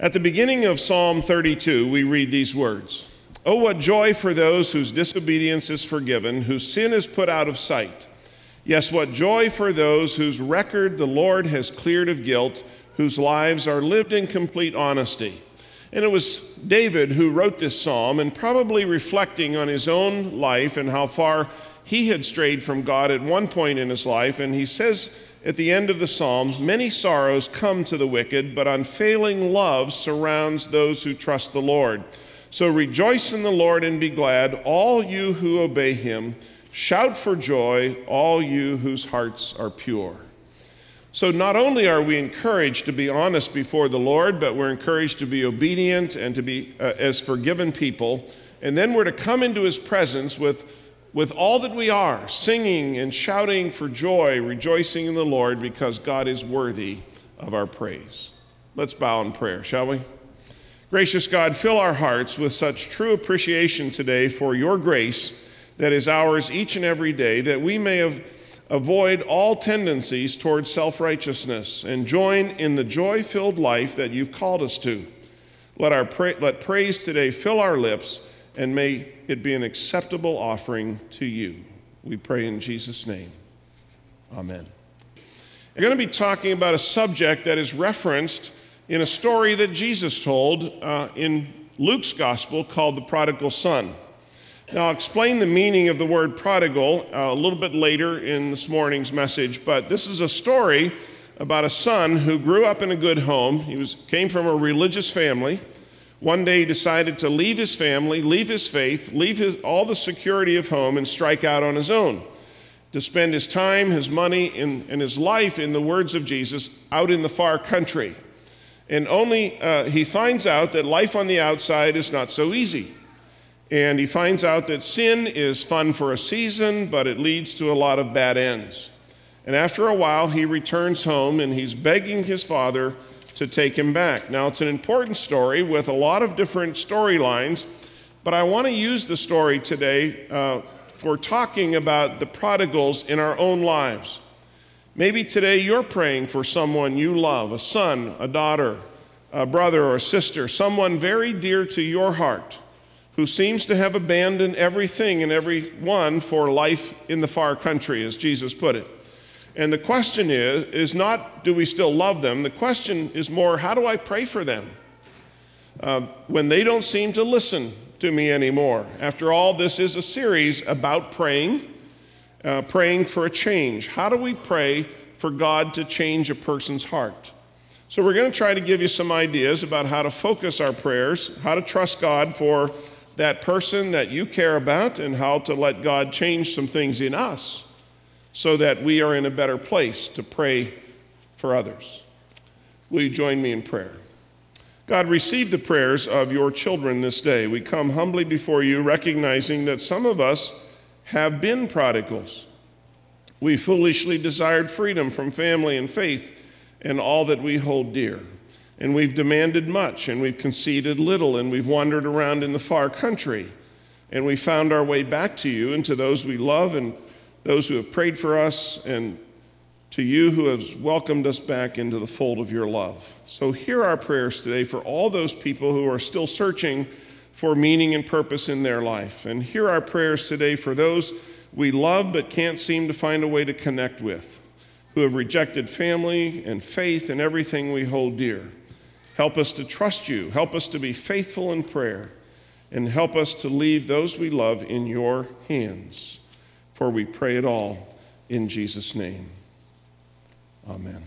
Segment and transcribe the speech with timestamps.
[0.00, 3.06] At the beginning of Psalm 32, we read these words
[3.46, 7.58] Oh, what joy for those whose disobedience is forgiven, whose sin is put out of
[7.58, 8.06] sight.
[8.64, 12.64] Yes, what joy for those whose record the Lord has cleared of guilt,
[12.96, 15.40] whose lives are lived in complete honesty.
[15.92, 20.76] And it was David who wrote this psalm, and probably reflecting on his own life
[20.76, 21.48] and how far
[21.84, 24.40] he had strayed from God at one point in his life.
[24.40, 25.14] And he says
[25.44, 29.92] at the end of the psalm, Many sorrows come to the wicked, but unfailing love
[29.92, 32.02] surrounds those who trust the Lord.
[32.50, 36.36] So rejoice in the Lord and be glad, all you who obey him.
[36.72, 40.16] Shout for joy, all you whose hearts are pure.
[41.12, 45.20] So, not only are we encouraged to be honest before the Lord, but we're encouraged
[45.20, 48.32] to be obedient and to be uh, as forgiven people.
[48.62, 50.64] And then we're to come into his presence with,
[51.14, 55.98] with all that we are, singing and shouting for joy, rejoicing in the Lord, because
[55.98, 56.98] God is worthy
[57.38, 58.32] of our praise.
[58.74, 60.02] Let's bow in prayer, shall we?
[60.90, 65.40] Gracious God, fill our hearts with such true appreciation today for your grace
[65.78, 68.22] that is ours each and every day, that we may
[68.70, 74.32] avoid all tendencies towards self righteousness and join in the joy filled life that you've
[74.32, 75.06] called us to.
[75.78, 78.20] Let, our pra- let praise today fill our lips
[78.56, 81.64] and may it be an acceptable offering to you.
[82.02, 83.30] We pray in Jesus' name.
[84.36, 84.66] Amen.
[85.74, 88.52] We're going to be talking about a subject that is referenced
[88.88, 93.94] in a story that Jesus told uh, in Luke's gospel called the prodigal son.
[94.72, 98.50] Now, I'll explain the meaning of the word prodigal uh, a little bit later in
[98.50, 100.96] this morning's message, but this is a story
[101.38, 103.58] about a son who grew up in a good home.
[103.60, 105.60] He was, came from a religious family.
[106.20, 109.94] One day he decided to leave his family, leave his faith, leave his, all the
[109.94, 112.22] security of home, and strike out on his own.
[112.92, 116.78] To spend his time, his money, and, and his life, in the words of Jesus,
[116.92, 118.14] out in the far country.
[118.88, 122.94] And only uh, he finds out that life on the outside is not so easy.
[123.70, 127.72] And he finds out that sin is fun for a season, but it leads to
[127.72, 128.90] a lot of bad ends.
[129.46, 132.94] And after a while, he returns home and he's begging his father
[133.34, 134.30] to take him back.
[134.30, 137.66] Now, it's an important story with a lot of different storylines,
[138.22, 140.62] but I want to use the story today uh,
[140.96, 144.20] for talking about the prodigals in our own lives.
[144.94, 148.78] Maybe today you're praying for someone you love a son, a daughter,
[149.32, 152.58] a brother, or a sister, someone very dear to your heart
[153.16, 158.16] who seems to have abandoned everything and everyone for life in the far country, as
[158.16, 158.88] Jesus put it.
[159.56, 162.42] And the question is, is not do we still love them?
[162.42, 164.68] The question is more, how do I pray for them
[165.80, 168.84] uh, when they don't seem to listen to me anymore?
[169.00, 171.72] After all, this is a series about praying,
[172.44, 173.86] uh, praying for a change.
[173.86, 174.88] How do we pray
[175.18, 177.30] for God to change a person's heart?
[177.88, 180.72] So, we're going to try to give you some ideas about how to focus our
[180.72, 182.72] prayers, how to trust God for
[183.16, 187.14] that person that you care about and how to let God change some things in
[187.14, 187.63] us
[188.34, 190.74] so that we are in a better place to pray
[191.38, 192.02] for others.
[192.90, 193.92] Will you join me in prayer?
[194.86, 197.46] God, receive the prayers of your children this day.
[197.46, 200.52] We come humbly before you, recognizing that some of us
[201.04, 202.44] have been prodigals.
[203.40, 206.34] We foolishly desired freedom from family and faith
[206.82, 208.20] and all that we hold dear
[208.78, 212.90] and we've demanded much, and we've conceded little, and we've wandered around in the far
[212.90, 213.50] country,
[214.10, 216.94] and we found our way back to you and to those we love and
[217.44, 219.18] those who have prayed for us, and
[219.90, 223.08] to you who has welcomed us back into the fold of your love.
[223.26, 226.86] So, hear our prayers today for all those people who are still searching
[227.32, 229.26] for meaning and purpose in their life.
[229.26, 231.12] And hear our prayers today for those
[231.52, 234.40] we love but can't seem to find a way to connect with,
[234.94, 238.50] who have rejected family and faith and everything we hold dear.
[239.16, 240.30] Help us to trust you.
[240.30, 242.10] Help us to be faithful in prayer.
[242.72, 246.18] And help us to leave those we love in your hands.
[246.74, 247.96] For we pray it all
[248.28, 249.30] in Jesus' name.
[250.68, 251.02] Amen.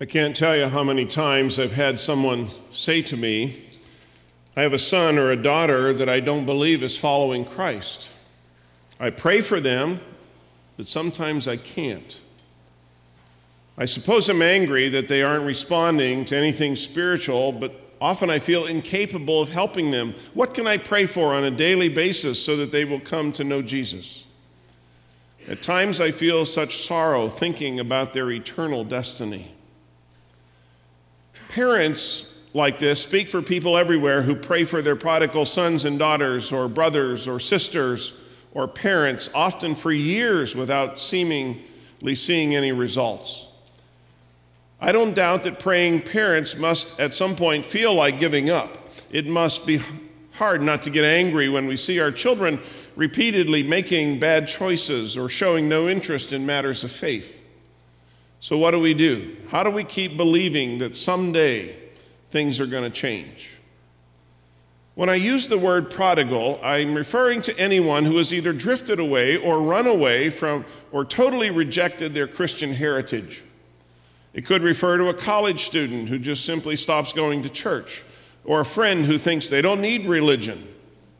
[0.00, 3.66] I can't tell you how many times I've had someone say to me,
[4.56, 8.10] I have a son or a daughter that I don't believe is following Christ.
[8.98, 10.00] I pray for them,
[10.76, 12.18] but sometimes I can't.
[13.78, 18.66] I suppose I'm angry that they aren't responding to anything spiritual, but often I feel
[18.66, 20.14] incapable of helping them.
[20.34, 23.44] What can I pray for on a daily basis so that they will come to
[23.44, 24.24] know Jesus?
[25.48, 29.54] At times I feel such sorrow thinking about their eternal destiny.
[31.48, 36.52] Parents like this speak for people everywhere who pray for their prodigal sons and daughters,
[36.52, 38.14] or brothers or sisters
[38.52, 43.46] or parents, often for years without seemingly seeing any results.
[44.80, 48.78] I don't doubt that praying parents must at some point feel like giving up.
[49.10, 49.80] It must be
[50.32, 52.58] hard not to get angry when we see our children
[52.96, 57.42] repeatedly making bad choices or showing no interest in matters of faith.
[58.40, 59.36] So, what do we do?
[59.48, 61.76] How do we keep believing that someday
[62.30, 63.50] things are going to change?
[64.94, 69.36] When I use the word prodigal, I'm referring to anyone who has either drifted away
[69.36, 73.42] or run away from or totally rejected their Christian heritage.
[74.32, 78.02] It could refer to a college student who just simply stops going to church,
[78.44, 80.66] or a friend who thinks they don't need religion,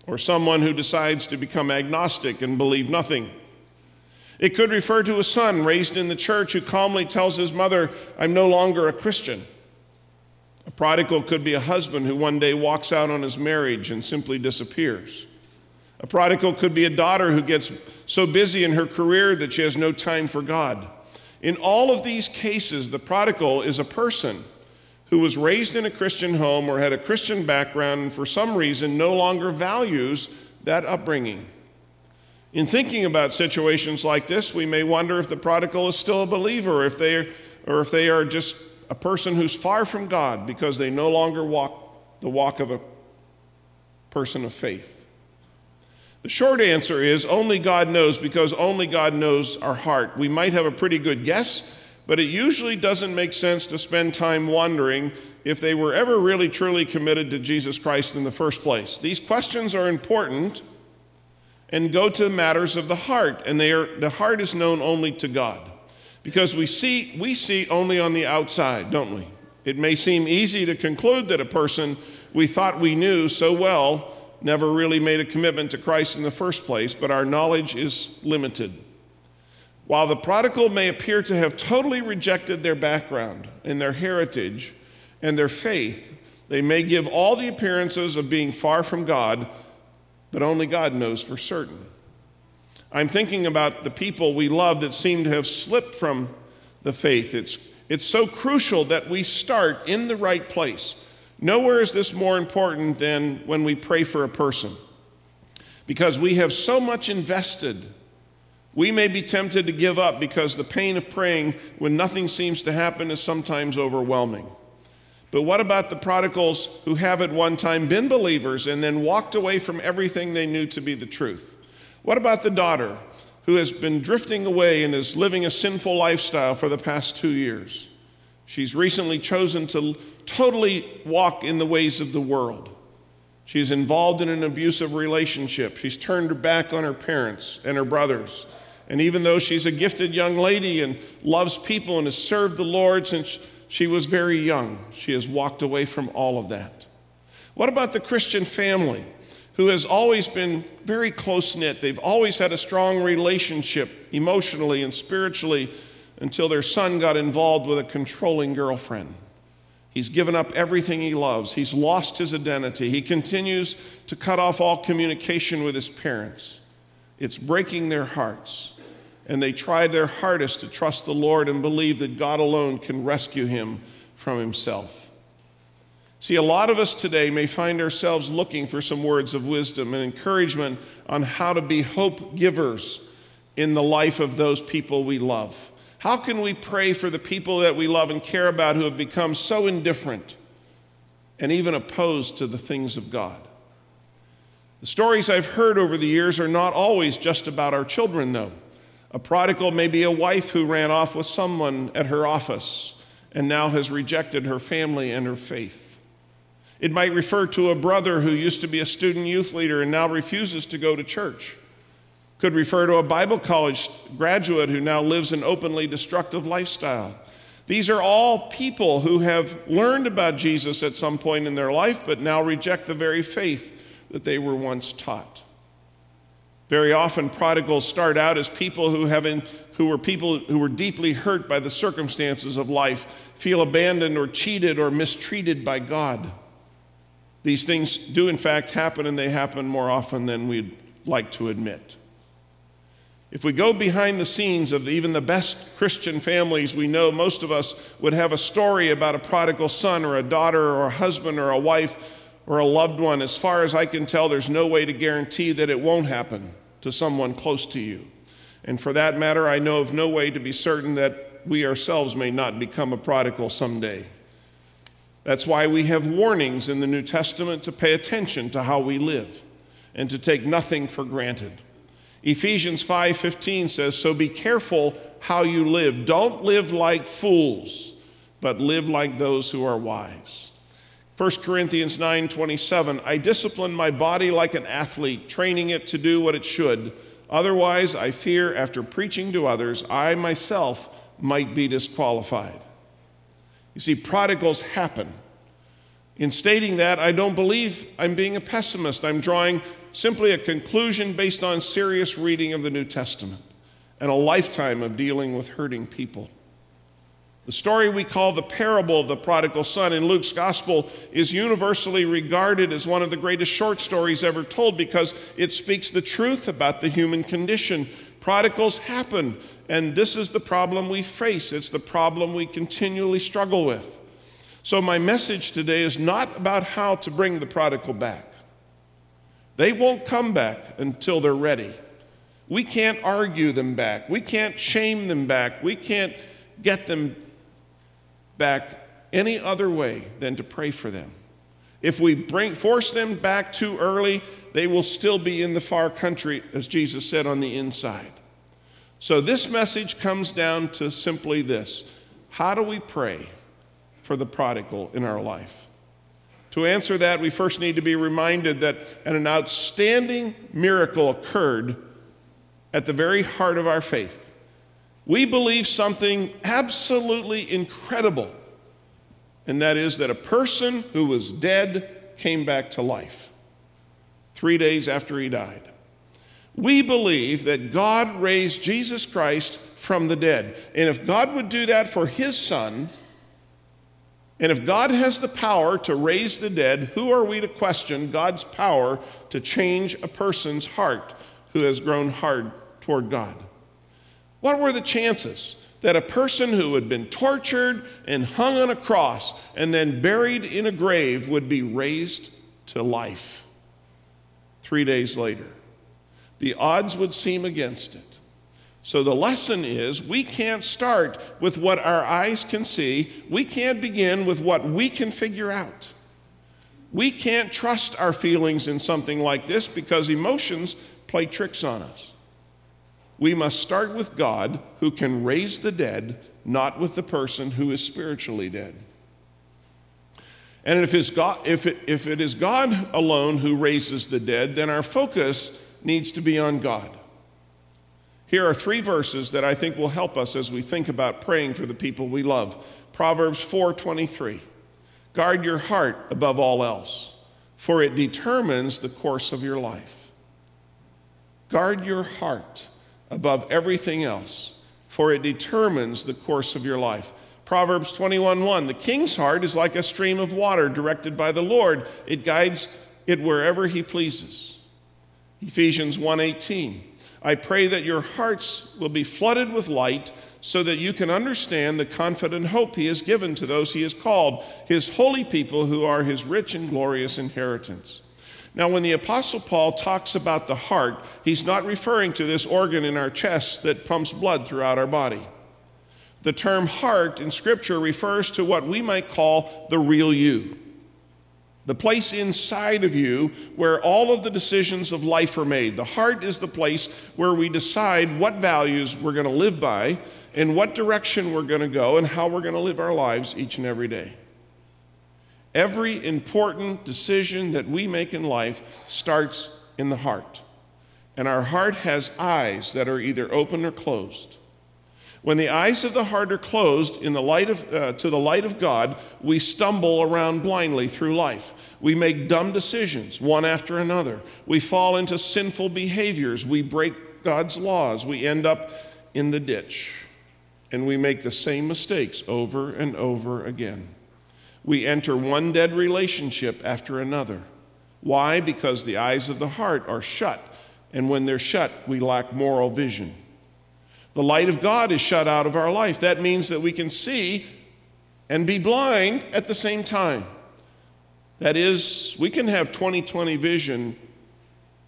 [0.06, 3.30] or someone who decides to become agnostic and believe nothing.
[4.38, 7.90] It could refer to a son raised in the church who calmly tells his mother,
[8.18, 9.44] I'm no longer a Christian.
[10.66, 14.04] A prodigal could be a husband who one day walks out on his marriage and
[14.04, 15.26] simply disappears.
[15.98, 17.70] A prodigal could be a daughter who gets
[18.06, 20.88] so busy in her career that she has no time for God.
[21.42, 24.44] In all of these cases, the prodigal is a person
[25.06, 28.54] who was raised in a Christian home or had a Christian background and for some
[28.54, 30.28] reason no longer values
[30.64, 31.46] that upbringing.
[32.52, 36.26] In thinking about situations like this, we may wonder if the prodigal is still a
[36.26, 37.28] believer, if they,
[37.66, 38.56] or if they are just
[38.88, 42.80] a person who's far from God because they no longer walk the walk of a
[44.10, 44.99] person of faith.
[46.22, 50.18] The short answer is only God knows because only God knows our heart.
[50.18, 51.70] We might have a pretty good guess,
[52.06, 55.12] but it usually doesn't make sense to spend time wondering
[55.44, 58.98] if they were ever really truly committed to Jesus Christ in the first place.
[58.98, 60.62] These questions are important
[61.70, 64.82] and go to the matters of the heart, and they are, the heart is known
[64.82, 65.70] only to God.
[66.22, 69.26] Because we see, we see only on the outside, don't we?
[69.64, 71.96] It may seem easy to conclude that a person
[72.34, 76.30] we thought we knew so well never really made a commitment to Christ in the
[76.30, 78.72] first place, but our knowledge is limited.
[79.86, 84.72] While the prodigal may appear to have totally rejected their background and their heritage
[85.20, 86.14] and their faith,
[86.48, 89.48] they may give all the appearances of being far from God,
[90.30, 91.86] but only God knows for certain.
[92.92, 96.28] I'm thinking about the people we love that seem to have slipped from
[96.82, 97.34] the faith.
[97.34, 97.58] It's,
[97.88, 100.96] it's so crucial that we start in the right place.
[101.40, 104.76] Nowhere is this more important than when we pray for a person
[105.86, 107.82] because we have so much invested.
[108.74, 112.62] We may be tempted to give up because the pain of praying when nothing seems
[112.62, 114.46] to happen is sometimes overwhelming.
[115.30, 119.34] But what about the prodigals who have at one time been believers and then walked
[119.34, 121.56] away from everything they knew to be the truth?
[122.02, 122.98] What about the daughter
[123.46, 127.28] who has been drifting away and is living a sinful lifestyle for the past two
[127.28, 127.88] years?
[128.46, 129.96] She's recently chosen to
[130.30, 132.68] totally walk in the ways of the world.
[133.44, 135.76] She's involved in an abusive relationship.
[135.76, 138.46] She's turned her back on her parents and her brothers.
[138.88, 142.64] And even though she's a gifted young lady and loves people and has served the
[142.64, 143.38] Lord since
[143.68, 146.86] she was very young, she has walked away from all of that.
[147.54, 149.04] What about the Christian family
[149.54, 151.80] who has always been very close knit?
[151.80, 155.72] They've always had a strong relationship emotionally and spiritually
[156.20, 159.14] until their son got involved with a controlling girlfriend.
[159.92, 161.52] He's given up everything he loves.
[161.52, 162.90] He's lost his identity.
[162.90, 163.76] He continues
[164.06, 166.60] to cut off all communication with his parents.
[167.18, 168.72] It's breaking their hearts.
[169.26, 173.04] And they try their hardest to trust the Lord and believe that God alone can
[173.04, 173.80] rescue him
[174.16, 175.10] from himself.
[176.20, 179.94] See, a lot of us today may find ourselves looking for some words of wisdom
[179.94, 180.78] and encouragement
[181.08, 183.00] on how to be hope givers
[183.56, 185.69] in the life of those people we love.
[186.00, 188.96] How can we pray for the people that we love and care about who have
[188.96, 190.34] become so indifferent
[191.38, 193.38] and even opposed to the things of God?
[194.80, 198.50] The stories I've heard over the years are not always just about our children, though.
[199.10, 202.94] A prodigal may be a wife who ran off with someone at her office
[203.32, 205.98] and now has rejected her family and her faith.
[206.80, 209.90] It might refer to a brother who used to be a student youth leader and
[209.90, 211.58] now refuses to go to church
[212.40, 217.14] could refer to a Bible college graduate who now lives an openly destructive lifestyle.
[217.66, 222.00] These are all people who have learned about Jesus at some point in their life,
[222.04, 223.72] but now reject the very faith
[224.10, 225.42] that they were once taught.
[226.68, 229.42] Very often, prodigals start out as people who, have in,
[229.74, 234.26] who were people who were deeply hurt by the circumstances of life, feel abandoned or
[234.26, 236.30] cheated or mistreated by God.
[237.42, 241.48] These things do, in fact, happen, and they happen more often than we'd like to
[241.48, 241.96] admit.
[243.30, 247.44] If we go behind the scenes of even the best Christian families, we know most
[247.44, 250.90] of us would have a story about a prodigal son or a daughter or a
[250.90, 251.96] husband or a wife
[252.46, 253.22] or a loved one.
[253.22, 256.52] As far as I can tell, there's no way to guarantee that it won't happen
[256.80, 258.04] to someone close to you.
[258.64, 262.16] And for that matter, I know of no way to be certain that we ourselves
[262.16, 264.04] may not become a prodigal someday.
[265.22, 268.98] That's why we have warnings in the New Testament to pay attention to how we
[268.98, 269.40] live
[269.94, 271.52] and to take nothing for granted.
[272.22, 276.04] Ephesians 5:15 says, "So be careful how you live.
[276.04, 277.94] Don't live like fools,
[278.40, 280.48] but live like those who are wise."
[281.16, 286.34] 1 Corinthians 9:27, "I discipline my body like an athlete, training it to do what
[286.34, 286.92] it should.
[287.28, 292.60] Otherwise, I fear after preaching to others, I myself might be disqualified."
[293.74, 295.12] You see, prodigals happen.
[296.16, 299.04] In stating that, I don't believe I'm being a pessimist.
[299.04, 299.62] I'm drawing
[299.92, 303.42] simply a conclusion based on serious reading of the New Testament
[304.00, 306.30] and a lifetime of dealing with hurting people.
[307.46, 312.04] The story we call the parable of the prodigal son in Luke's gospel is universally
[312.04, 316.48] regarded as one of the greatest short stories ever told because it speaks the truth
[316.48, 317.88] about the human condition.
[318.20, 319.36] Prodigals happen,
[319.68, 321.52] and this is the problem we face.
[321.52, 323.98] It's the problem we continually struggle with.
[324.62, 328.29] So, my message today is not about how to bring the prodigal back.
[329.56, 331.74] They won't come back until they're ready.
[332.48, 334.08] We can't argue them back.
[334.08, 335.62] We can't shame them back.
[335.62, 336.14] We can't
[336.62, 337.14] get them
[338.38, 338.80] back
[339.12, 341.12] any other way than to pray for them.
[341.82, 345.90] If we bring, force them back too early, they will still be in the far
[345.90, 348.12] country, as Jesus said, on the inside.
[348.98, 351.84] So, this message comes down to simply this
[352.30, 353.28] How do we pray
[354.02, 355.68] for the prodigal in our life?
[356.52, 361.76] To answer that, we first need to be reminded that an outstanding miracle occurred
[362.72, 364.30] at the very heart of our faith.
[365.06, 368.32] We believe something absolutely incredible,
[369.46, 373.30] and that is that a person who was dead came back to life
[374.34, 375.68] three days after he died.
[376.56, 380.56] We believe that God raised Jesus Christ from the dead.
[380.74, 382.90] And if God would do that for his son,
[384.40, 388.10] and if God has the power to raise the dead, who are we to question
[388.10, 391.14] God's power to change a person's heart
[391.52, 393.36] who has grown hard toward God?
[394.40, 398.76] What were the chances that a person who had been tortured and hung on a
[398.76, 402.30] cross and then buried in a grave would be raised
[402.66, 403.42] to life
[404.62, 405.46] three days later?
[406.38, 408.09] The odds would seem against it.
[408.82, 413.24] So the lesson is we can't start with what our eyes can see.
[413.28, 415.92] We can't begin with what we can figure out.
[416.92, 422.12] We can't trust our feelings in something like this because emotions play tricks on us.
[423.18, 427.70] We must start with God who can raise the dead, not with the person who
[427.70, 428.74] is spiritually dead.
[430.64, 434.54] And if, it's God, if, it, if it is God alone who raises the dead,
[434.54, 436.96] then our focus needs to be on God.
[438.30, 441.54] Here are three verses that I think will help us as we think about praying
[441.54, 442.56] for the people we love.
[442.92, 444.40] Proverbs 4:23.
[445.14, 447.14] Guard your heart above all else,
[447.56, 450.12] for it determines the course of your life.
[451.48, 452.68] Guard your heart
[453.10, 454.54] above everything else,
[454.86, 457.12] for it determines the course of your life.
[457.44, 458.68] Proverbs 21:1.
[458.68, 461.88] The king's heart is like a stream of water directed by the Lord.
[462.06, 462.68] It guides
[463.08, 464.58] it wherever he pleases.
[465.42, 466.84] Ephesians 1:18.
[467.22, 471.78] I pray that your hearts will be flooded with light so that you can understand
[471.78, 475.84] the confident hope he has given to those he has called, his holy people who
[475.84, 478.00] are his rich and glorious inheritance.
[478.54, 482.84] Now, when the Apostle Paul talks about the heart, he's not referring to this organ
[482.84, 485.26] in our chest that pumps blood throughout our body.
[486.22, 490.58] The term heart in Scripture refers to what we might call the real you
[491.70, 495.76] the place inside of you where all of the decisions of life are made.
[495.76, 499.96] The heart is the place where we decide what values we're going to live by,
[500.34, 503.36] in what direction we're going to go, and how we're going to live our lives
[503.36, 504.12] each and every day.
[505.54, 510.40] Every important decision that we make in life starts in the heart.
[511.16, 514.38] And our heart has eyes that are either open or closed.
[515.22, 518.18] When the eyes of the heart are closed in the light of, uh, to the
[518.18, 521.52] light of God, we stumble around blindly through life.
[521.80, 524.20] We make dumb decisions, one after another.
[524.46, 526.46] We fall into sinful behaviors.
[526.46, 528.06] We break God's laws.
[528.06, 528.70] We end up
[529.12, 530.06] in the ditch.
[530.72, 533.88] And we make the same mistakes over and over again.
[534.64, 537.42] We enter one dead relationship after another.
[538.00, 538.40] Why?
[538.40, 540.40] Because the eyes of the heart are shut.
[540.92, 543.14] And when they're shut, we lack moral vision.
[544.14, 546.00] The light of God is shut out of our life.
[546.00, 547.46] That means that we can see
[548.28, 550.24] and be blind at the same time.
[551.38, 553.96] That is, we can have 20 20 vision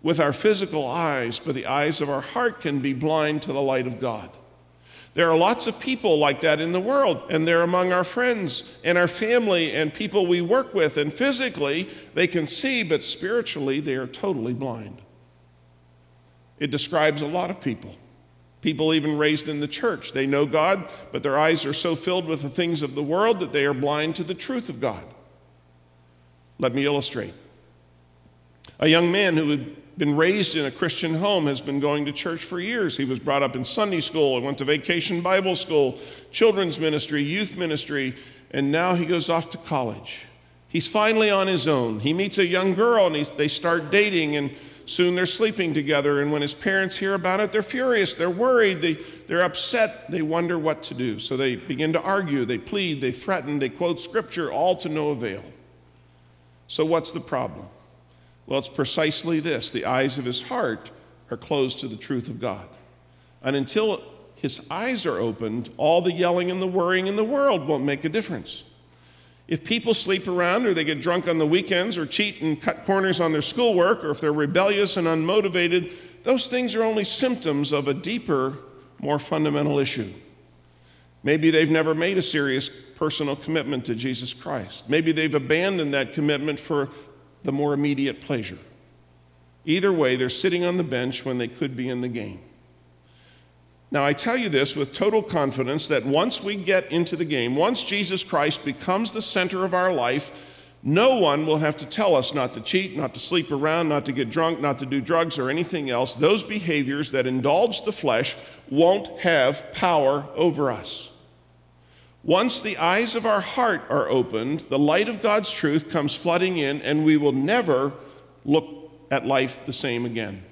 [0.02, 3.62] with our physical eyes, but the eyes of our heart can be blind to the
[3.62, 4.30] light of God.
[5.14, 8.72] There are lots of people like that in the world, and they're among our friends
[8.82, 10.96] and our family and people we work with.
[10.96, 15.02] And physically, they can see, but spiritually, they are totally blind.
[16.58, 17.94] It describes a lot of people.
[18.62, 20.12] People even raised in the church.
[20.12, 23.40] They know God, but their eyes are so filled with the things of the world
[23.40, 25.04] that they are blind to the truth of God.
[26.58, 27.34] Let me illustrate.
[28.78, 32.12] A young man who had been raised in a Christian home has been going to
[32.12, 32.96] church for years.
[32.96, 35.98] He was brought up in Sunday school and went to vacation Bible school,
[36.30, 38.16] children's ministry, youth ministry,
[38.52, 40.26] and now he goes off to college.
[40.68, 42.00] He's finally on his own.
[42.00, 44.52] He meets a young girl and they start dating, and
[44.92, 46.20] soon they're sleeping together.
[46.20, 50.22] And when his parents hear about it, they're furious, they're worried, they, they're upset, they
[50.22, 51.18] wonder what to do.
[51.18, 55.10] So they begin to argue, they plead, they threaten, they quote scripture, all to no
[55.10, 55.42] avail.
[56.68, 57.66] So, what's the problem?
[58.46, 60.90] Well, it's precisely this the eyes of his heart
[61.30, 62.68] are closed to the truth of God.
[63.42, 64.02] And until
[64.36, 68.04] his eyes are opened, all the yelling and the worrying in the world won't make
[68.04, 68.64] a difference.
[69.52, 72.86] If people sleep around or they get drunk on the weekends or cheat and cut
[72.86, 75.92] corners on their schoolwork or if they're rebellious and unmotivated,
[76.22, 78.56] those things are only symptoms of a deeper,
[78.98, 80.10] more fundamental issue.
[81.22, 84.88] Maybe they've never made a serious personal commitment to Jesus Christ.
[84.88, 86.88] Maybe they've abandoned that commitment for
[87.42, 88.58] the more immediate pleasure.
[89.66, 92.40] Either way, they're sitting on the bench when they could be in the game.
[93.92, 97.54] Now, I tell you this with total confidence that once we get into the game,
[97.54, 100.32] once Jesus Christ becomes the center of our life,
[100.82, 104.06] no one will have to tell us not to cheat, not to sleep around, not
[104.06, 106.14] to get drunk, not to do drugs or anything else.
[106.14, 108.34] Those behaviors that indulge the flesh
[108.70, 111.10] won't have power over us.
[112.24, 116.56] Once the eyes of our heart are opened, the light of God's truth comes flooding
[116.56, 117.92] in, and we will never
[118.46, 120.42] look at life the same again.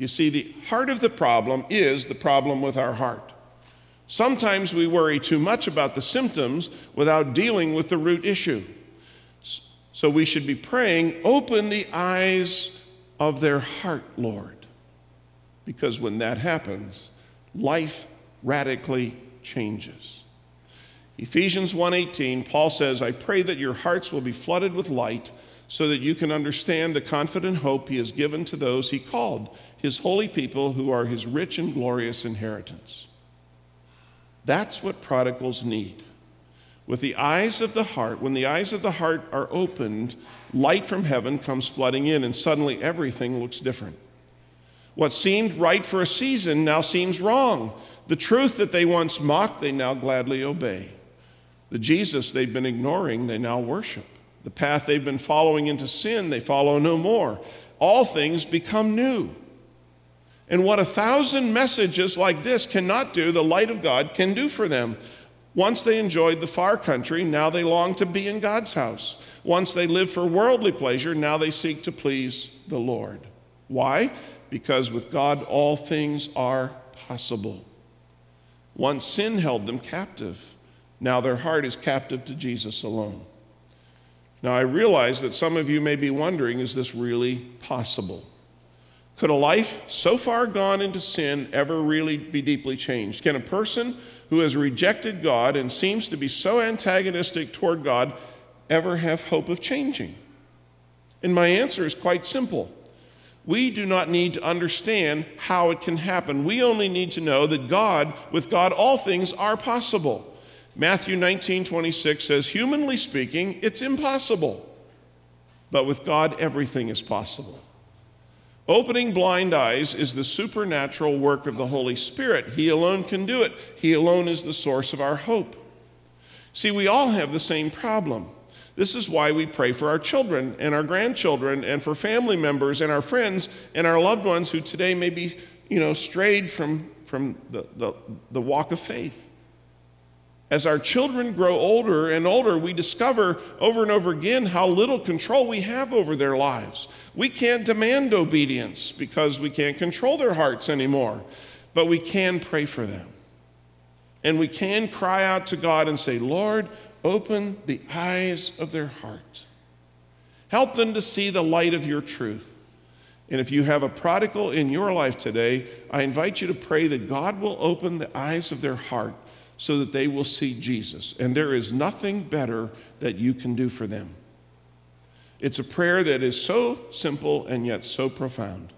[0.00, 3.34] You see, the heart of the problem is the problem with our heart.
[4.06, 8.64] Sometimes we worry too much about the symptoms without dealing with the root issue.
[9.92, 12.80] So we should be praying, open the eyes
[13.18, 14.64] of their heart, Lord.
[15.66, 17.10] Because when that happens,
[17.54, 18.06] life
[18.42, 20.22] radically changes.
[21.18, 25.30] Ephesians 1:18, Paul says, "I pray that your hearts will be flooded with light
[25.68, 29.56] so that you can understand the confident hope he has given to those he called,
[29.80, 33.06] his holy people who are his rich and glorious inheritance."
[34.44, 36.02] That's what prodigals need.
[36.86, 40.16] With the eyes of the heart, when the eyes of the heart are opened,
[40.52, 43.96] light from heaven comes flooding in, and suddenly everything looks different.
[44.96, 47.72] What seemed right for a season now seems wrong.
[48.08, 50.88] The truth that they once mocked, they now gladly obey.
[51.70, 54.06] The Jesus they've been ignoring, they now worship.
[54.42, 57.38] The path they've been following into sin, they follow no more.
[57.78, 59.30] All things become new.
[60.50, 64.48] And what a thousand messages like this cannot do, the light of God can do
[64.48, 64.96] for them.
[65.54, 69.18] Once they enjoyed the far country, now they long to be in God's house.
[69.44, 73.20] Once they lived for worldly pleasure, now they seek to please the Lord.
[73.68, 74.12] Why?
[74.48, 76.70] Because with God all things are
[77.06, 77.64] possible.
[78.76, 80.40] Once sin held them captive.
[81.00, 83.24] Now their heart is captive to Jesus alone.
[84.42, 88.24] Now I realize that some of you may be wondering is this really possible?
[89.20, 93.22] Could a life so far gone into sin ever really be deeply changed?
[93.22, 93.98] Can a person
[94.30, 98.14] who has rejected God and seems to be so antagonistic toward God
[98.70, 100.14] ever have hope of changing?
[101.22, 102.74] And my answer is quite simple.
[103.44, 106.46] We do not need to understand how it can happen.
[106.46, 110.34] We only need to know that God, with God, all things are possible.
[110.74, 114.66] Matthew 19, 26 says, Humanly speaking, it's impossible.
[115.70, 117.60] But with God, everything is possible.
[118.70, 122.50] Opening blind eyes is the supernatural work of the Holy Spirit.
[122.50, 125.56] He alone can do it, He alone is the source of our hope.
[126.52, 128.28] See, we all have the same problem.
[128.76, 132.80] This is why we pray for our children and our grandchildren and for family members
[132.80, 135.36] and our friends and our loved ones who today may be,
[135.68, 137.92] you know, strayed from, from the, the,
[138.30, 139.29] the walk of faith.
[140.50, 144.98] As our children grow older and older, we discover over and over again how little
[144.98, 146.88] control we have over their lives.
[147.14, 151.22] We can't demand obedience because we can't control their hearts anymore,
[151.72, 153.08] but we can pray for them.
[154.24, 156.68] And we can cry out to God and say, Lord,
[157.04, 159.46] open the eyes of their heart.
[160.48, 162.52] Help them to see the light of your truth.
[163.30, 166.88] And if you have a prodigal in your life today, I invite you to pray
[166.88, 169.14] that God will open the eyes of their heart
[169.60, 171.14] so that they will see Jesus.
[171.20, 172.70] And there is nothing better
[173.00, 174.08] that you can do for them.
[175.38, 178.72] It's a prayer that is so simple and yet so profound.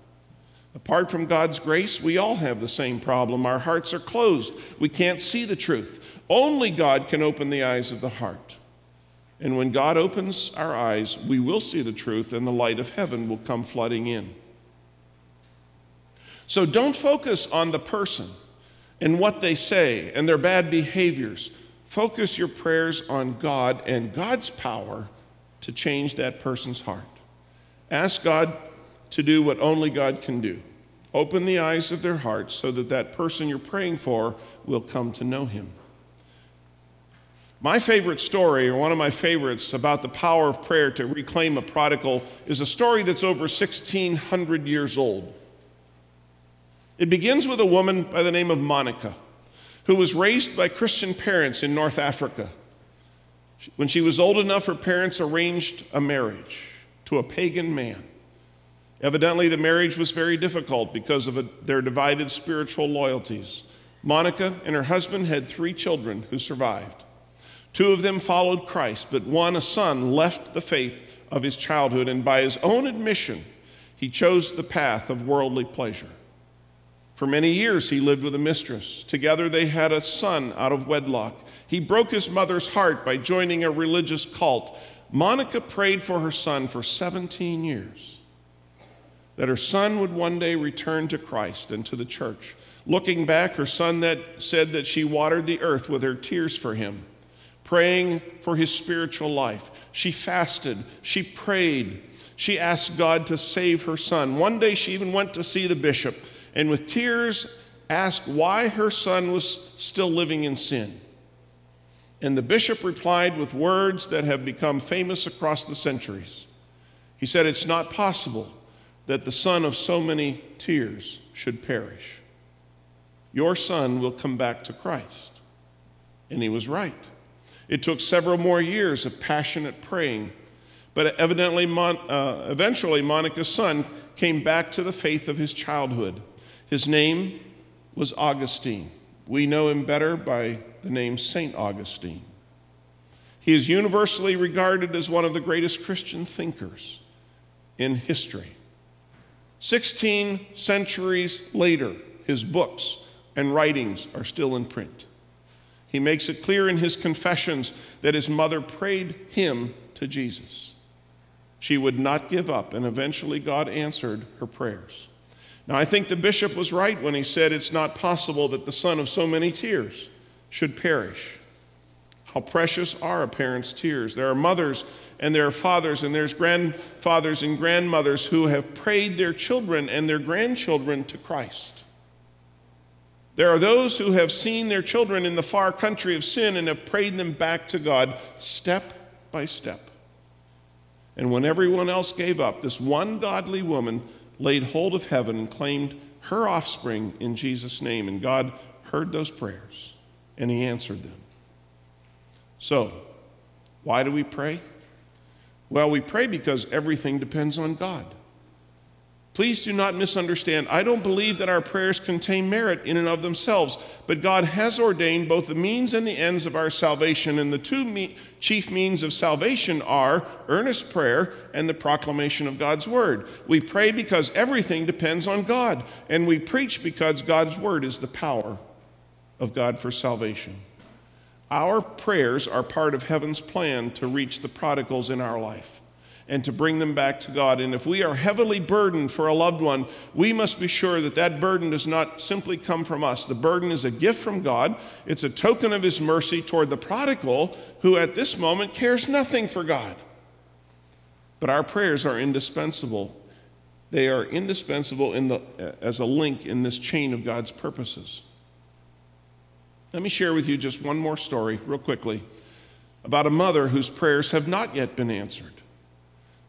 [0.74, 3.46] Apart from God's grace, we all have the same problem.
[3.46, 4.54] Our hearts are closed.
[4.80, 6.04] We can't see the truth.
[6.28, 8.56] Only God can open the eyes of the heart.
[9.38, 12.90] And when God opens our eyes, we will see the truth and the light of
[12.90, 14.34] heaven will come flooding in.
[16.48, 18.28] So don't focus on the person
[19.02, 21.50] and what they say and their bad behaviors.
[21.88, 25.08] Focus your prayers on God and God's power
[25.62, 27.04] to change that person's heart.
[27.90, 28.56] Ask God
[29.10, 30.62] to do what only God can do.
[31.12, 35.12] Open the eyes of their hearts so that that person you're praying for will come
[35.14, 35.68] to know him.
[37.60, 41.58] My favorite story, or one of my favorites, about the power of prayer to reclaim
[41.58, 45.34] a prodigal is a story that's over 1,600 years old.
[46.98, 49.14] It begins with a woman by the name of Monica,
[49.84, 52.50] who was raised by Christian parents in North Africa.
[53.76, 56.68] When she was old enough, her parents arranged a marriage
[57.06, 58.02] to a pagan man.
[59.00, 63.62] Evidently, the marriage was very difficult because of a, their divided spiritual loyalties.
[64.02, 67.02] Monica and her husband had three children who survived.
[67.72, 72.08] Two of them followed Christ, but one, a son, left the faith of his childhood,
[72.08, 73.44] and by his own admission,
[73.96, 76.10] he chose the path of worldly pleasure.
[77.14, 79.04] For many years, he lived with a mistress.
[79.04, 81.44] Together, they had a son out of wedlock.
[81.66, 84.78] He broke his mother's heart by joining a religious cult.
[85.10, 88.18] Monica prayed for her son for 17 years
[89.36, 92.54] that her son would one day return to Christ and to the church.
[92.86, 96.74] Looking back, her son that said that she watered the earth with her tears for
[96.74, 97.04] him,
[97.64, 99.70] praying for his spiritual life.
[99.92, 102.02] She fasted, she prayed,
[102.36, 104.38] she asked God to save her son.
[104.38, 106.16] One day she even went to see the bishop
[106.54, 111.00] and with tears asked why her son was still living in sin.
[112.20, 116.46] And the bishop replied with words that have become famous across the centuries.
[117.16, 118.48] He said, It's not possible
[119.06, 122.20] that the son of so many tears should perish.
[123.32, 125.40] Your son will come back to Christ.
[126.30, 126.94] And he was right.
[127.68, 130.32] It took several more years of passionate praying,
[130.94, 133.84] but evidently, uh, eventually, Monica's son
[134.14, 136.20] came back to the faith of his childhood.
[136.72, 137.38] His name
[137.94, 138.90] was Augustine.
[139.26, 141.54] We know him better by the name St.
[141.54, 142.24] Augustine.
[143.40, 147.00] He is universally regarded as one of the greatest Christian thinkers
[147.76, 148.56] in history.
[149.60, 153.00] 16 centuries later, his books
[153.36, 155.04] and writings are still in print.
[155.88, 160.72] He makes it clear in his confessions that his mother prayed him to Jesus.
[161.60, 165.08] She would not give up, and eventually God answered her prayers.
[165.66, 168.72] Now, I think the bishop was right when he said it's not possible that the
[168.72, 170.08] son of so many tears
[170.50, 171.38] should perish.
[172.24, 174.14] How precious are a parent's tears.
[174.14, 174.84] There are mothers
[175.20, 180.08] and there are fathers and there's grandfathers and grandmothers who have prayed their children and
[180.08, 181.84] their grandchildren to Christ.
[183.36, 186.68] There are those who have seen their children in the far country of sin and
[186.68, 188.92] have prayed them back to God step
[189.30, 189.90] by step.
[191.16, 194.02] And when everyone else gave up, this one godly woman
[194.42, 198.08] laid hold of heaven and claimed her offspring in Jesus' name.
[198.08, 198.52] And God
[198.82, 199.94] heard those prayers
[200.36, 201.14] and He answered them.
[202.58, 202.92] So,
[203.84, 204.60] why do we pray?
[205.70, 208.06] Well, we pray because everything depends on God.
[209.34, 210.68] Please do not misunderstand.
[210.68, 214.78] I don't believe that our prayers contain merit in and of themselves, but God has
[214.78, 218.70] ordained both the means and the ends of our salvation, and the two me- chief
[218.70, 223.26] means of salvation are earnest prayer and the proclamation of God's word.
[223.46, 228.08] We pray because everything depends on God, and we preach because God's word is the
[228.08, 228.58] power
[229.40, 230.60] of God for salvation.
[231.50, 235.81] Our prayers are part of heaven's plan to reach the prodigals in our life
[236.28, 237.60] and to bring them back to God.
[237.60, 241.14] And if we are heavily burdened for a loved one, we must be sure that
[241.16, 243.26] that burden does not simply come from us.
[243.26, 246.76] The burden is a gift from God, it's a token of His mercy toward the
[246.76, 249.96] prodigal who at this moment cares nothing for God.
[251.40, 253.16] But our prayers are indispensable.
[253.90, 255.42] They are indispensable in the,
[255.80, 258.22] as a link in this chain of God's purposes.
[259.92, 262.22] Let me share with you just one more story, real quickly,
[263.04, 265.52] about a mother whose prayers have not yet been answered.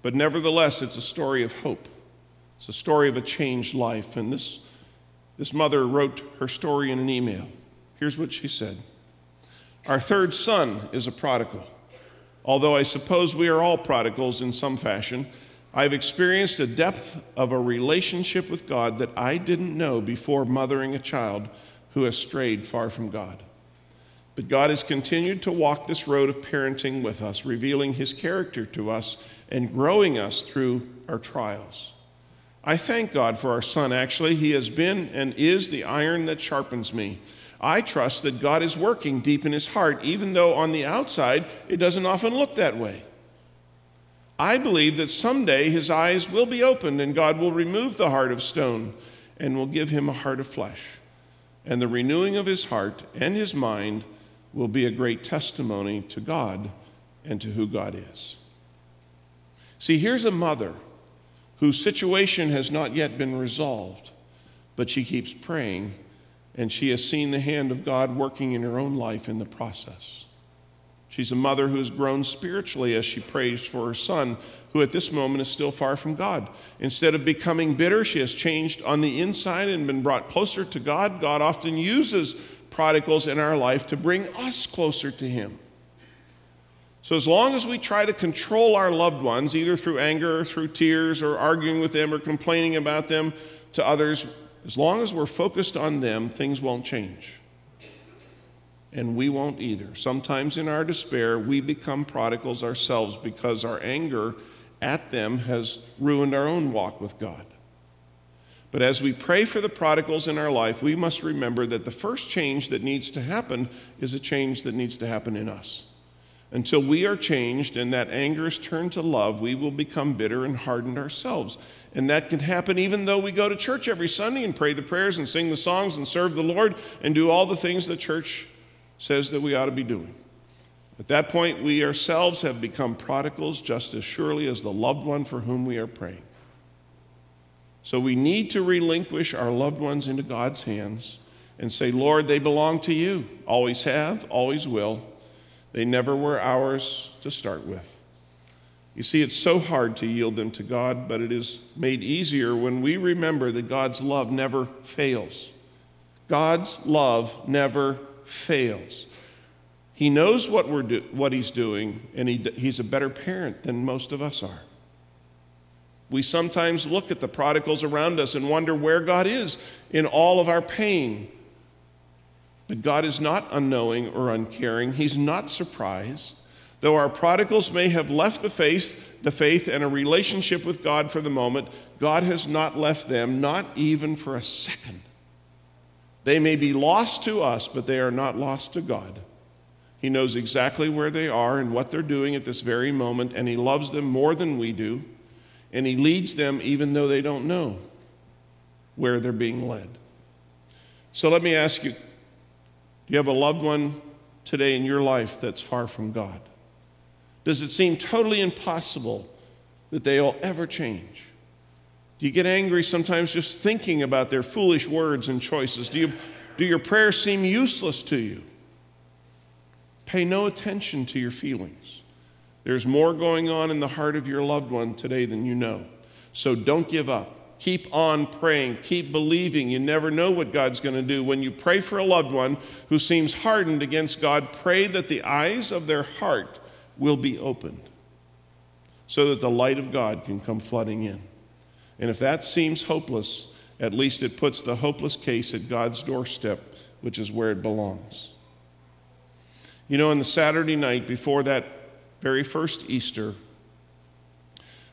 [0.03, 1.87] But nevertheless, it's a story of hope.
[2.59, 4.15] It's a story of a changed life.
[4.15, 4.59] And this,
[5.37, 7.47] this mother wrote her story in an email.
[7.99, 8.77] Here's what she said
[9.87, 11.65] Our third son is a prodigal.
[12.45, 15.25] Although I suppose we are all prodigals in some fashion,
[15.73, 20.93] I've experienced a depth of a relationship with God that I didn't know before mothering
[20.93, 21.47] a child
[21.93, 23.41] who has strayed far from God.
[24.35, 28.65] But God has continued to walk this road of parenting with us, revealing his character
[28.67, 29.17] to us
[29.53, 31.93] and growing us through our trials.
[32.63, 34.35] I thank God for our son, actually.
[34.35, 37.19] He has been and is the iron that sharpens me.
[37.61, 41.45] I trust that God is working deep in his heart, even though on the outside
[41.69, 43.03] it doesn't often look that way.
[44.39, 48.31] I believe that someday his eyes will be opened and God will remove the heart
[48.31, 48.93] of stone
[49.37, 50.83] and will give him a heart of flesh.
[51.65, 54.03] And the renewing of his heart and his mind
[54.51, 56.69] will be a great testimony to God
[57.23, 58.37] and to who God is.
[59.83, 60.75] See, here's a mother
[61.59, 64.11] whose situation has not yet been resolved,
[64.77, 65.93] but she keeps praying,
[66.55, 69.45] and she has seen the hand of God working in her own life in the
[69.45, 70.23] process.
[71.09, 74.37] She's a mother who has grown spiritually as she prays for her son,
[74.71, 76.47] who at this moment is still far from God.
[76.79, 80.79] Instead of becoming bitter, she has changed on the inside and been brought closer to
[80.79, 81.19] God.
[81.19, 82.35] God often uses
[82.69, 85.59] prodigals in our life to bring us closer to Him.
[87.03, 90.45] So, as long as we try to control our loved ones, either through anger or
[90.45, 93.33] through tears or arguing with them or complaining about them
[93.73, 94.25] to others,
[94.65, 97.33] as long as we're focused on them, things won't change.
[98.93, 99.93] And we won't either.
[99.95, 104.35] Sometimes in our despair, we become prodigals ourselves because our anger
[104.81, 107.45] at them has ruined our own walk with God.
[108.71, 111.91] But as we pray for the prodigals in our life, we must remember that the
[111.91, 113.67] first change that needs to happen
[113.99, 115.87] is a change that needs to happen in us.
[116.53, 120.45] Until we are changed and that anger is turned to love, we will become bitter
[120.45, 121.57] and hardened ourselves.
[121.95, 124.83] And that can happen even though we go to church every Sunday and pray the
[124.83, 127.97] prayers and sing the songs and serve the Lord and do all the things the
[127.97, 128.47] church
[128.99, 130.13] says that we ought to be doing.
[130.99, 135.25] At that point, we ourselves have become prodigals just as surely as the loved one
[135.25, 136.21] for whom we are praying.
[137.81, 141.17] So we need to relinquish our loved ones into God's hands
[141.57, 143.27] and say, Lord, they belong to you.
[143.47, 145.01] Always have, always will.
[145.73, 147.97] They never were ours to start with.
[148.95, 152.55] You see, it's so hard to yield them to God, but it is made easier
[152.55, 155.51] when we remember that God's love never fails.
[156.29, 159.07] God's love never fails.
[159.95, 163.83] He knows what, we're do- what He's doing, and he, He's a better parent than
[163.83, 164.59] most of us are.
[166.11, 169.57] We sometimes look at the prodigals around us and wonder where God is
[169.89, 171.31] in all of our pain,
[172.67, 174.93] but God is not unknowing or uncaring.
[174.93, 176.37] He's not surprised.
[176.81, 181.11] Though our prodigals may have left the faith, the faith and a relationship with God
[181.11, 185.01] for the moment, God has not left them, not even for a second.
[186.25, 189.19] They may be lost to us, but they are not lost to God.
[189.99, 193.47] He knows exactly where they are and what they're doing at this very moment, and
[193.47, 195.01] He loves them more than we do,
[195.71, 197.77] and He leads them even though they don't know
[198.97, 199.87] where they're being led.
[201.13, 201.95] So let me ask you
[203.05, 204.01] do you have a loved one
[204.45, 206.39] today in your life that's far from God?
[207.43, 209.29] Does it seem totally impossible
[209.91, 211.25] that they'll ever change?
[212.19, 215.89] Do you get angry sometimes just thinking about their foolish words and choices?
[215.89, 216.13] Do, you,
[216.57, 218.41] do your prayers seem useless to you?
[220.05, 222.01] Pay no attention to your feelings.
[222.63, 225.85] There's more going on in the heart of your loved one today than you know.
[226.31, 227.42] So don't give up.
[227.59, 228.77] Keep on praying.
[228.83, 229.69] Keep believing.
[229.69, 231.23] You never know what God's going to do.
[231.23, 232.57] When you pray for a loved one
[232.89, 236.59] who seems hardened against God, pray that the eyes of their heart
[236.97, 237.89] will be opened
[239.07, 241.21] so that the light of God can come flooding in.
[241.99, 243.47] And if that seems hopeless,
[243.79, 246.59] at least it puts the hopeless case at God's doorstep,
[247.01, 248.31] which is where it belongs.
[249.87, 251.65] You know, on the Saturday night before that
[252.21, 253.35] very first Easter,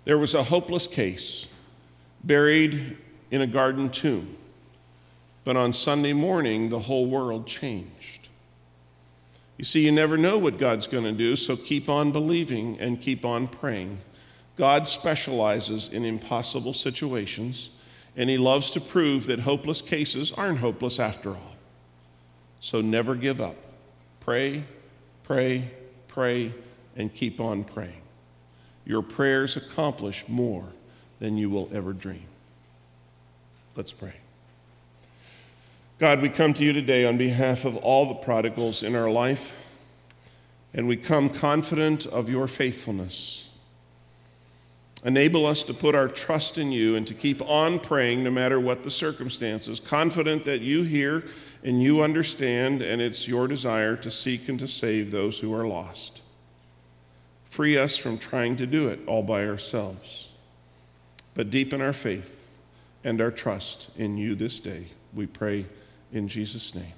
[0.04, 1.46] there was a hopeless case
[2.24, 2.96] buried
[3.30, 4.36] in a garden tomb.
[5.44, 8.28] But on Sunday morning, the whole world changed.
[9.56, 13.00] You see, you never know what God's going to do, so keep on believing and
[13.00, 13.98] keep on praying.
[14.56, 17.70] God specializes in impossible situations,
[18.16, 21.56] and He loves to prove that hopeless cases aren't hopeless after all.
[22.60, 23.56] So never give up.
[24.20, 24.64] Pray,
[25.24, 25.70] pray,
[26.08, 26.54] pray,
[26.96, 28.02] and keep on praying.
[28.84, 30.66] Your prayers accomplish more
[31.20, 32.26] than you will ever dream.
[33.76, 34.14] Let's pray.
[35.98, 39.56] God, we come to you today on behalf of all the prodigals in our life,
[40.72, 43.48] and we come confident of your faithfulness.
[45.04, 48.58] Enable us to put our trust in you and to keep on praying no matter
[48.58, 51.24] what the circumstances, confident that you hear
[51.62, 55.66] and you understand, and it's your desire to seek and to save those who are
[55.66, 56.22] lost.
[57.50, 60.29] Free us from trying to do it all by ourselves
[61.34, 62.36] but deepen our faith
[63.04, 64.86] and our trust in you this day.
[65.14, 65.66] We pray
[66.12, 66.92] in Jesus' name.